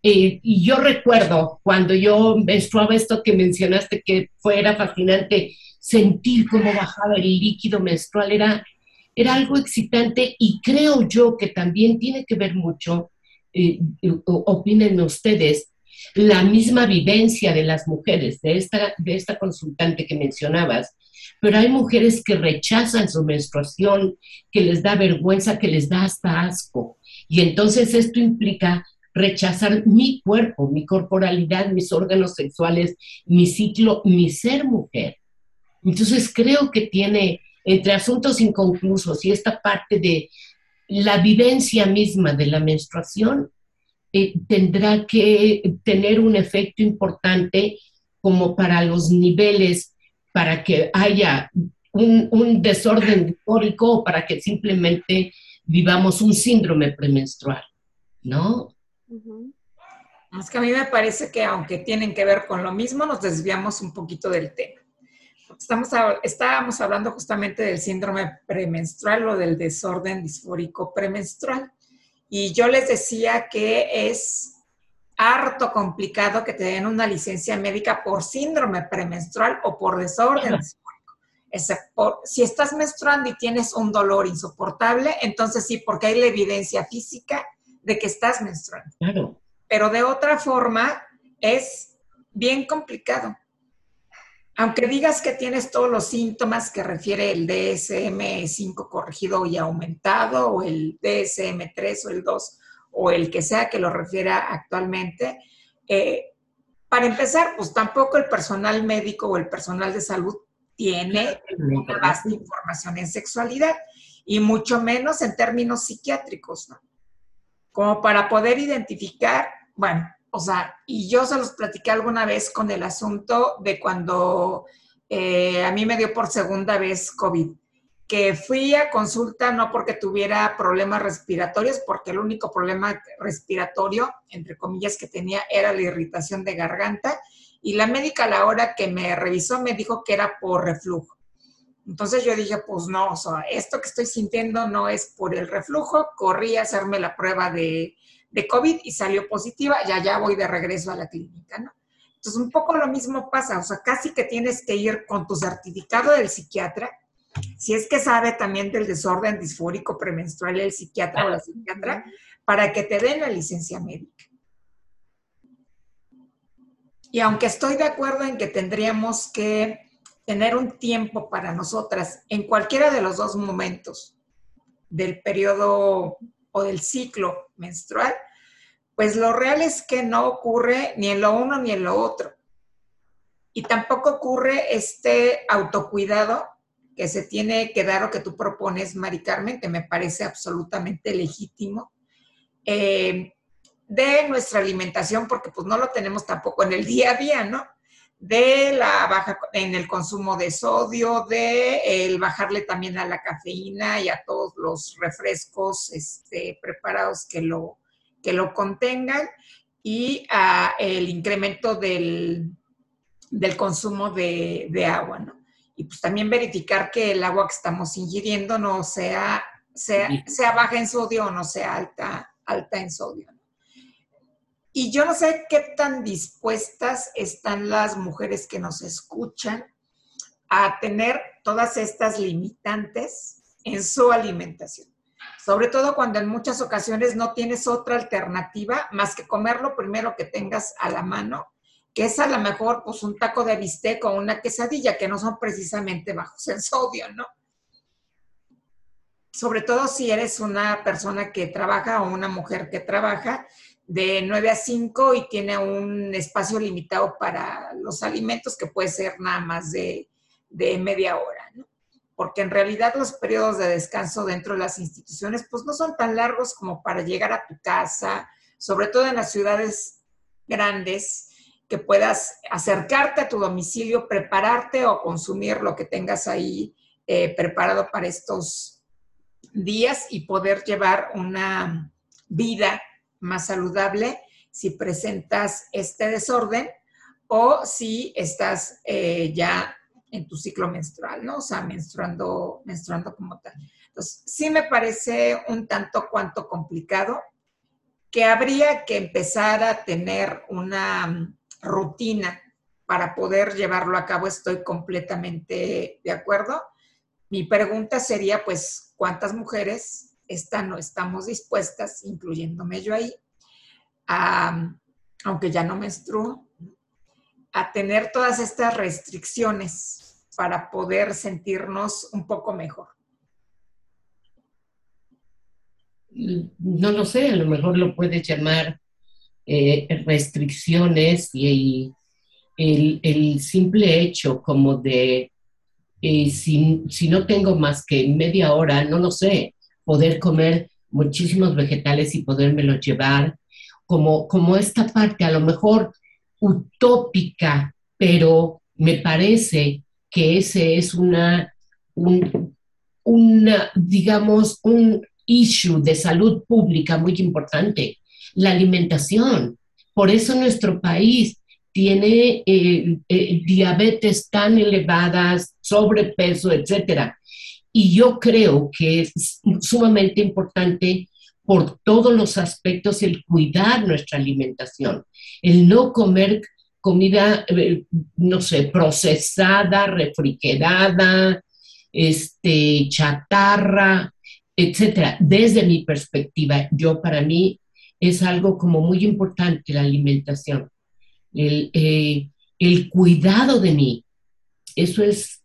[0.00, 6.72] Eh, y yo recuerdo cuando yo menstruaba esto que mencionaste, que fuera fascinante, sentir cómo
[6.72, 8.64] bajaba el líquido menstrual, era,
[9.16, 13.10] era algo excitante y creo yo que también tiene que ver mucho,
[13.52, 13.80] eh,
[14.24, 15.72] opinen ustedes,
[16.14, 20.94] la misma vivencia de las mujeres, de esta, de esta consultante que mencionabas,
[21.40, 24.18] pero hay mujeres que rechazan su menstruación,
[24.50, 26.98] que les da vergüenza, que les da hasta asco.
[27.28, 28.84] Y entonces esto implica
[29.14, 35.16] rechazar mi cuerpo, mi corporalidad, mis órganos sexuales, mi ciclo, mi ser mujer.
[35.82, 40.30] Entonces creo que tiene entre asuntos inconclusos y esta parte de
[40.90, 43.50] la vivencia misma de la menstruación,
[44.12, 47.78] eh, tendrá que tener un efecto importante
[48.20, 49.94] como para los niveles,
[50.32, 51.50] para que haya
[51.92, 55.32] un, desorden histórico o para que simplemente
[55.64, 57.62] vivamos un síndrome premenstrual,
[58.22, 58.74] ¿no?
[60.38, 63.20] Es que a mí me parece que aunque tienen que ver con lo mismo, nos
[63.20, 64.79] desviamos un poquito del tema.
[65.58, 65.88] Estamos,
[66.22, 71.72] estábamos hablando justamente del síndrome premenstrual o del desorden disfórico premenstrual.
[72.28, 74.56] Y yo les decía que es
[75.16, 82.20] harto complicado que te den una licencia médica por síndrome premenstrual o por desorden disfórico.
[82.24, 87.46] si estás menstruando y tienes un dolor insoportable, entonces sí, porque hay la evidencia física
[87.82, 89.36] de que estás menstruando.
[89.68, 91.02] Pero de otra forma
[91.40, 91.96] es
[92.32, 93.36] bien complicado.
[94.60, 100.62] Aunque digas que tienes todos los síntomas que refiere el DSM-5 corregido y aumentado, o
[100.62, 102.58] el DSM-3 o el 2,
[102.90, 105.38] o el que sea que lo refiera actualmente,
[105.88, 106.34] eh,
[106.90, 110.36] para empezar, pues tampoco el personal médico o el personal de salud
[110.76, 113.76] tiene una vasta información en sexualidad,
[114.26, 116.78] y mucho menos en términos psiquiátricos, ¿no?
[117.72, 122.70] Como para poder identificar, bueno, o sea, y yo se los platiqué alguna vez con
[122.70, 124.66] el asunto de cuando
[125.08, 127.50] eh, a mí me dio por segunda vez COVID,
[128.06, 134.56] que fui a consulta no porque tuviera problemas respiratorios, porque el único problema respiratorio, entre
[134.56, 137.20] comillas, que tenía era la irritación de garganta,
[137.62, 141.16] y la médica a la hora que me revisó me dijo que era por reflujo.
[141.86, 145.48] Entonces yo dije, pues no, o sea, esto que estoy sintiendo no es por el
[145.48, 147.96] reflujo, corrí a hacerme la prueba de
[148.30, 151.72] de COVID y salió positiva, ya ya voy de regreso a la clínica, ¿no?
[152.14, 155.34] Entonces, un poco lo mismo pasa, o sea, casi que tienes que ir con tu
[155.34, 156.90] certificado del psiquiatra,
[157.56, 162.04] si es que sabe también del desorden disfórico premenstrual el psiquiatra o la psiquiatra,
[162.44, 164.24] para que te den la licencia médica.
[167.10, 169.80] Y aunque estoy de acuerdo en que tendríamos que
[170.26, 174.16] tener un tiempo para nosotras en cualquiera de los dos momentos
[174.90, 176.18] del periodo
[176.52, 178.14] o del ciclo menstrual,
[178.94, 182.34] pues lo real es que no ocurre ni en lo uno ni en lo otro.
[183.52, 186.46] Y tampoco ocurre este autocuidado
[186.96, 191.14] que se tiene que dar o que tú propones, Mari Carmen, que me parece absolutamente
[191.14, 191.92] legítimo,
[192.64, 193.32] eh,
[193.88, 197.66] de nuestra alimentación, porque pues no lo tenemos tampoco en el día a día, ¿no?
[198.20, 203.98] De la baja en el consumo de sodio, de el bajarle también a la cafeína
[203.98, 207.78] y a todos los refrescos este, preparados que lo,
[208.22, 209.26] que lo contengan
[209.82, 212.54] y a el incremento del,
[213.56, 215.40] consumo de, agua, ¿no?
[215.74, 219.42] Y pues también verificar que el agua que estamos ingiriendo no sea,
[219.74, 223.28] sea, sea baja en sodio o no sea alta, alta en sodio.
[224.72, 229.64] Y yo no sé qué tan dispuestas están las mujeres que nos escuchan
[230.48, 234.88] a tener todas estas limitantes en su alimentación.
[235.44, 240.14] Sobre todo cuando en muchas ocasiones no tienes otra alternativa más que comer lo primero
[240.16, 241.46] que tengas a la mano,
[241.92, 245.18] que es a lo mejor pues un taco de bistec o una quesadilla, que no
[245.18, 247.26] son precisamente bajos en sodio, ¿no?
[249.40, 253.46] Sobre todo si eres una persona que trabaja o una mujer que trabaja,
[253.86, 259.18] de 9 a 5 y tiene un espacio limitado para los alimentos que puede ser
[259.18, 260.10] nada más de,
[260.50, 261.66] media hora, ¿no?
[262.14, 266.16] Porque en realidad los periodos de descanso dentro de las instituciones pues no son tan
[266.16, 268.28] largos como para llegar a tu casa,
[268.58, 270.02] sobre todo en las ciudades
[270.48, 271.30] grandes,
[271.66, 276.76] que puedas acercarte a tu domicilio, prepararte o consumir lo que tengas ahí
[277.06, 278.79] eh, preparado para estos
[279.52, 281.92] días y poder llevar una
[282.28, 282.80] vida
[283.20, 284.20] más saludable
[284.50, 286.70] si presentas este desorden
[287.28, 289.76] o si estás eh, ya
[290.10, 291.36] en tu ciclo menstrual, ¿no?
[291.36, 293.52] O sea, menstruando, menstruando como tal.
[293.88, 297.20] Entonces, sí me parece un tanto cuanto complicado
[298.10, 301.32] que habría que empezar a tener una
[301.62, 302.40] rutina
[302.86, 304.26] para poder llevarlo a cabo.
[304.26, 306.60] Estoy completamente de acuerdo.
[307.28, 310.14] Mi pregunta sería, pues, ¿cuántas mujeres
[310.66, 313.10] no estamos dispuestas, incluyéndome yo ahí,
[315.24, 316.46] aunque ya no menstruo,
[317.50, 322.88] a tener todas estas restricciones para poder sentirnos un poco mejor.
[326.10, 328.78] No lo sé, a lo mejor lo puedes llamar
[329.46, 331.90] eh, restricciones y,
[332.58, 335.29] el, simple hecho como de,
[336.02, 341.54] eh, si, si, no tengo más que media hora, no lo sé, poder comer muchísimos
[341.54, 343.36] vegetales y podérmelos llevar,
[343.86, 345.92] como, como esta parte a lo mejor
[346.40, 351.52] utópica, pero me parece que ese es una,
[351.94, 352.56] un,
[353.04, 357.98] una, digamos, un issue de salud pública muy importante,
[358.34, 359.58] la alimentación.
[359.92, 361.39] Por eso nuestro país
[361.80, 367.18] tiene eh, eh, diabetes tan elevadas, sobrepeso, etcétera.
[367.72, 371.08] Y yo creo que es sumamente importante
[371.42, 375.04] por todos los aspectos el cuidar nuestra alimentación,
[375.40, 376.42] el no comer
[376.82, 377.84] comida, eh,
[378.16, 381.42] no sé, procesada, refrigerada,
[381.90, 384.12] este, chatarra,
[384.54, 385.16] etcétera.
[385.18, 387.58] Desde mi perspectiva, yo para mí
[387.98, 390.68] es algo como muy importante la alimentación,
[391.34, 394.04] el, eh, el cuidado de mí.
[394.76, 395.40] Eso es,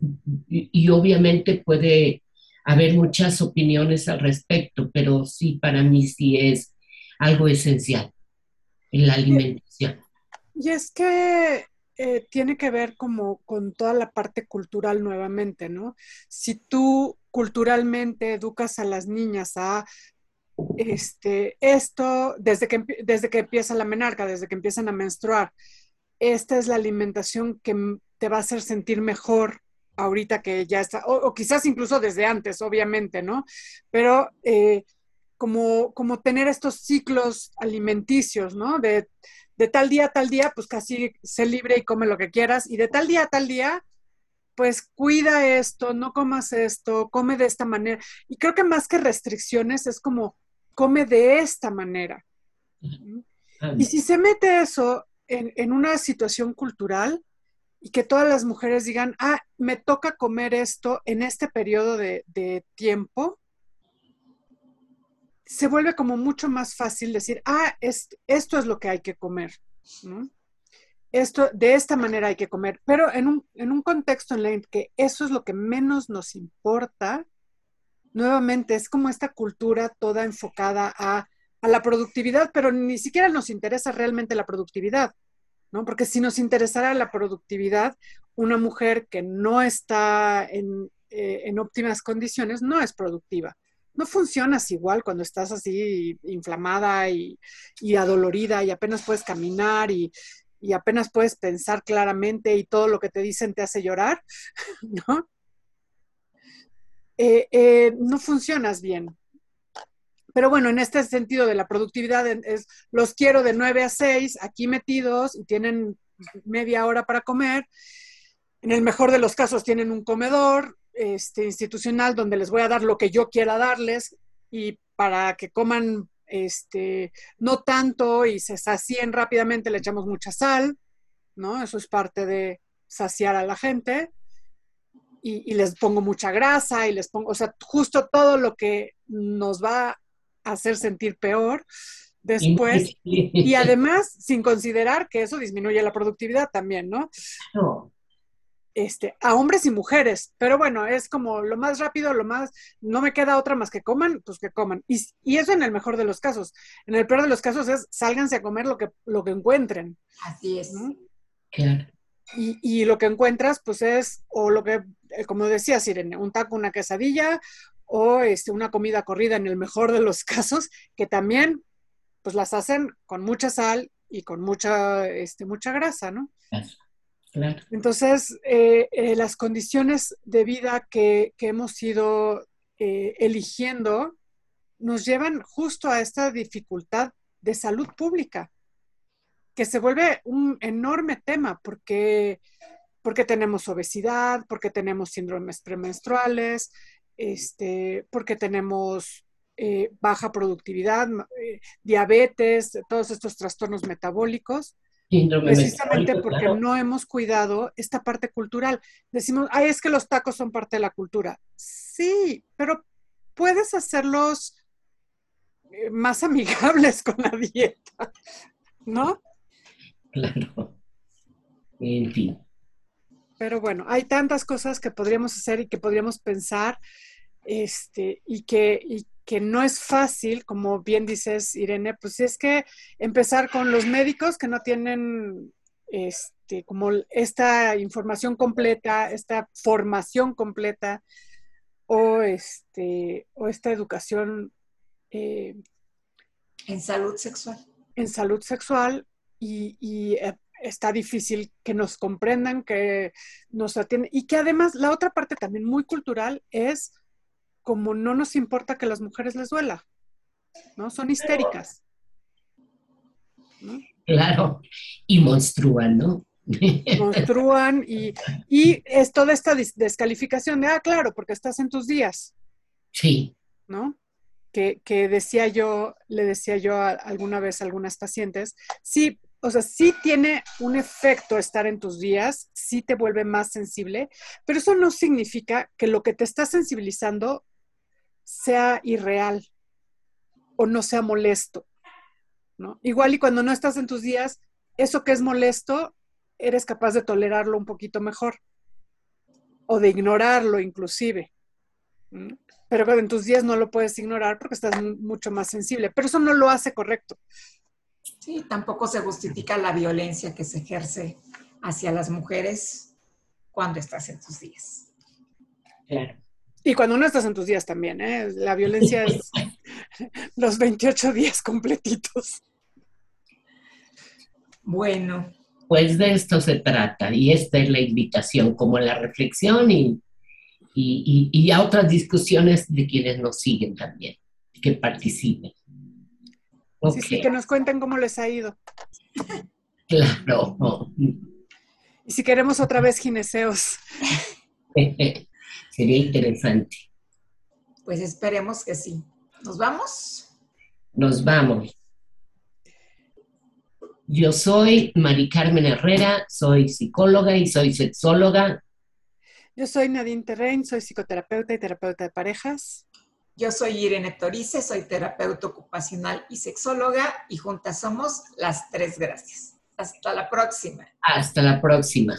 [0.50, 2.22] y obviamente puede
[2.64, 6.74] haber muchas opiniones al respecto, pero sí, para mí sí es
[7.20, 8.12] algo esencial
[8.92, 10.00] en la alimentación.
[10.54, 11.66] Y es que
[11.98, 15.96] eh, tiene que ver como con toda la parte cultural nuevamente, ¿no?
[16.28, 19.86] Si tú culturalmente educas a las niñas a
[20.78, 25.52] este, esto, desde que, desde que empieza la menarca, desde que empiezan a menstruar,
[26.20, 29.62] esta es la alimentación que te va a hacer sentir mejor
[29.98, 33.46] ahorita que ya está, o, quizás incluso desde antes, obviamente, ¿no?
[33.92, 34.84] Pero eh,
[35.38, 38.80] como, como tener estos ciclos alimenticios, ¿no?
[38.80, 39.08] De
[39.58, 42.70] de tal día a tal día, pues casi sé libre y come lo que quieras,
[42.70, 43.86] y de tal día a tal día,
[44.56, 48.02] pues cuida esto, no comas esto, come de esta manera.
[48.28, 50.36] Y creo que más que restricciones es como,
[50.74, 52.26] come de esta manera.
[53.78, 57.24] Y si se mete eso en, una situación cultural
[57.80, 62.66] y que todas las mujeres digan, ah, me toca comer esto en este periodo de,
[62.76, 63.40] tiempo,
[65.46, 69.54] se vuelve como mucho más fácil decir, ah, esto es lo que hay que comer,
[71.12, 75.26] Esto, de esta manera hay que comer, pero en un, contexto en el que eso
[75.26, 77.26] es lo que menos nos importa,
[78.14, 81.28] nuevamente es como esta cultura toda enfocada a,
[81.68, 85.14] la productividad, pero ni siquiera nos interesa realmente la productividad,
[85.72, 85.86] ¿no?
[85.86, 87.96] Porque si nos interesara la productividad,
[88.36, 93.56] una mujer que no está en, eh, en óptimas condiciones no es productiva
[93.96, 97.38] no funcionas igual cuando estás así inflamada y,
[97.98, 100.12] adolorida y apenas puedes caminar y,
[100.74, 104.24] apenas puedes pensar claramente y todo lo que te dicen te hace llorar,
[104.82, 105.30] ¿no?
[107.18, 109.16] Eh, eh, no funcionas bien.
[110.36, 114.40] Pero bueno, en este sentido de la productividad, es, los quiero de 9 a 6
[114.42, 115.98] aquí metidos y tienen
[116.44, 117.70] media hora para comer.
[118.62, 122.68] En el mejor de los casos tienen un comedor, este, institucional donde les voy a
[122.68, 124.18] dar lo que yo quiera darles
[124.52, 130.78] y para que coman este, no tanto y se sacien rápidamente le echamos mucha sal,
[131.38, 131.64] ¿no?
[131.64, 134.12] Eso es parte de saciar a la gente.
[135.22, 138.92] Y, y, les pongo mucha grasa y les pongo, o sea, justo todo lo que
[139.08, 139.98] nos va
[140.46, 141.66] hacer sentir peor
[142.24, 142.96] después.
[143.04, 147.10] Y además, sin considerar que eso disminuye la productividad también, ¿no?
[147.54, 147.92] no
[148.76, 153.02] este, a hombres y mujeres, pero bueno, es como lo más rápido, lo más, no
[153.02, 154.84] me queda otra más que coman, pues que coman.
[154.86, 156.54] Y, y eso en el mejor de los casos.
[156.86, 159.98] En el peor de los casos es sálganse a comer lo que, lo que encuentren.
[160.24, 160.74] Así es.
[161.52, 161.88] Claro.
[162.36, 166.32] Y, y, lo que encuentras, pues es, o lo que, eh, como decía Sirene, un
[166.32, 167.40] taco, una quesadilla,
[167.86, 171.64] o este, una comida corrida en el mejor de los casos, que también,
[172.22, 176.30] pues las hacen con mucha sal y con mucha, este, mucha grasa, ¿no?
[177.70, 182.48] Entonces, eh, eh, las condiciones de vida que, hemos ido
[182.80, 184.16] eh, eligiendo
[184.80, 187.12] nos llevan justo a esta dificultad
[187.42, 188.52] de salud pública,
[189.54, 192.42] que se vuelve un enorme tema porque,
[193.02, 196.72] porque tenemos obesidad, porque tenemos síndromes premenstruales,
[197.18, 199.24] este, porque tenemos
[200.02, 201.08] baja productividad,
[201.82, 204.76] diabetes, todos estos trastornos metabólicos.
[205.10, 208.82] Precisamente porque no hemos cuidado esta parte cultural.
[209.12, 211.40] Decimos, ay, es que los tacos son parte de la cultura.
[211.56, 212.84] Sí, pero
[213.34, 214.58] puedes hacerlos
[215.72, 218.12] eh, más amigables con la dieta,
[218.86, 219.22] ¿no?
[220.12, 220.76] Claro.
[221.80, 222.45] En fin.
[223.38, 226.80] Pero bueno, hay tantas cosas que podríamos hacer y que podríamos pensar,
[227.44, 232.66] este, y que, que no es fácil, como bien dices, Irene, pues es que
[232.98, 235.54] empezar con los médicos que no tienen
[235.88, 241.04] este, como esta información completa, esta formación completa
[241.86, 244.52] o, este, o esta educación.
[245.12, 245.56] Eh,
[246.68, 247.58] en salud sexual.
[247.96, 249.06] En salud sexual
[249.40, 253.14] y, eh, está difícil que nos comprendan, que
[253.50, 256.94] nos atiendan y que además la otra parte también muy cultural es
[257.62, 259.86] como no nos importa que a las mujeres les duela,
[260.78, 260.90] ¿no?
[260.90, 261.84] Son histéricas.
[264.06, 264.62] Claro,
[265.08, 266.26] y monstruan, ¿no?
[267.00, 268.14] Monstruan y,
[268.48, 272.36] y es toda esta descalificación de, ah, claro, porque estás en tus días.
[272.92, 273.36] Sí.
[273.68, 273.98] ¿No?
[274.52, 279.62] Que, que decía yo, le decía yo alguna vez a algunas pacientes, sí, o sea,
[279.62, 284.10] sí tiene un efecto estar en tus días, sí te vuelve más sensible,
[284.44, 287.46] pero eso no significa que lo que te está sensibilizando
[288.24, 289.46] sea irreal
[290.56, 291.68] o no sea molesto.
[292.58, 292.80] ¿no?
[292.82, 294.42] Igual y cuando no estás en tus días,
[294.78, 295.96] eso que es molesto,
[296.40, 298.40] eres capaz de tolerarlo un poquito mejor
[299.68, 301.32] o de ignorarlo inclusive.
[302.68, 306.18] Pero en tus días no lo puedes ignorar porque estás mucho más sensible, pero eso
[306.18, 307.20] no lo hace correcto.
[308.20, 311.18] Sí, tampoco se justifica la violencia que se ejerce
[311.62, 312.96] hacia las mujeres
[313.52, 314.92] cuando estás en tus días.
[315.88, 316.16] Claro.
[316.64, 318.30] Y cuando no estás en tus días también, ¿eh?
[318.34, 319.30] La violencia es
[320.36, 322.42] los 28 días completitos.
[324.64, 325.32] Bueno.
[325.68, 330.00] Pues de esto se trata y esta es la invitación, como la reflexión y,
[330.76, 334.16] y, a otras discusiones de quienes nos siguen también,
[334.62, 335.52] que participen.
[336.94, 338.58] Sí, sí, que nos cuenten cómo les ha ido.
[339.88, 340.92] Claro.
[340.98, 343.78] Y si queremos otra vez gineseos.
[345.72, 346.78] Sería interesante.
[347.84, 349.04] Pues esperemos que sí.
[349.44, 350.30] ¿Nos vamos?
[350.94, 351.76] Nos vamos.
[354.08, 358.64] Yo soy Mari Carmen Herrera, soy psicóloga y soy sexóloga.
[359.56, 362.86] Yo soy Nadine Terrein, soy psicoterapeuta y terapeuta de parejas.
[363.38, 369.58] Yo soy Irene Torice, soy terapeuta ocupacional y sexóloga y juntas somos las tres gracias.
[369.76, 370.88] Hasta la próxima.
[371.02, 372.16] Hasta la próxima.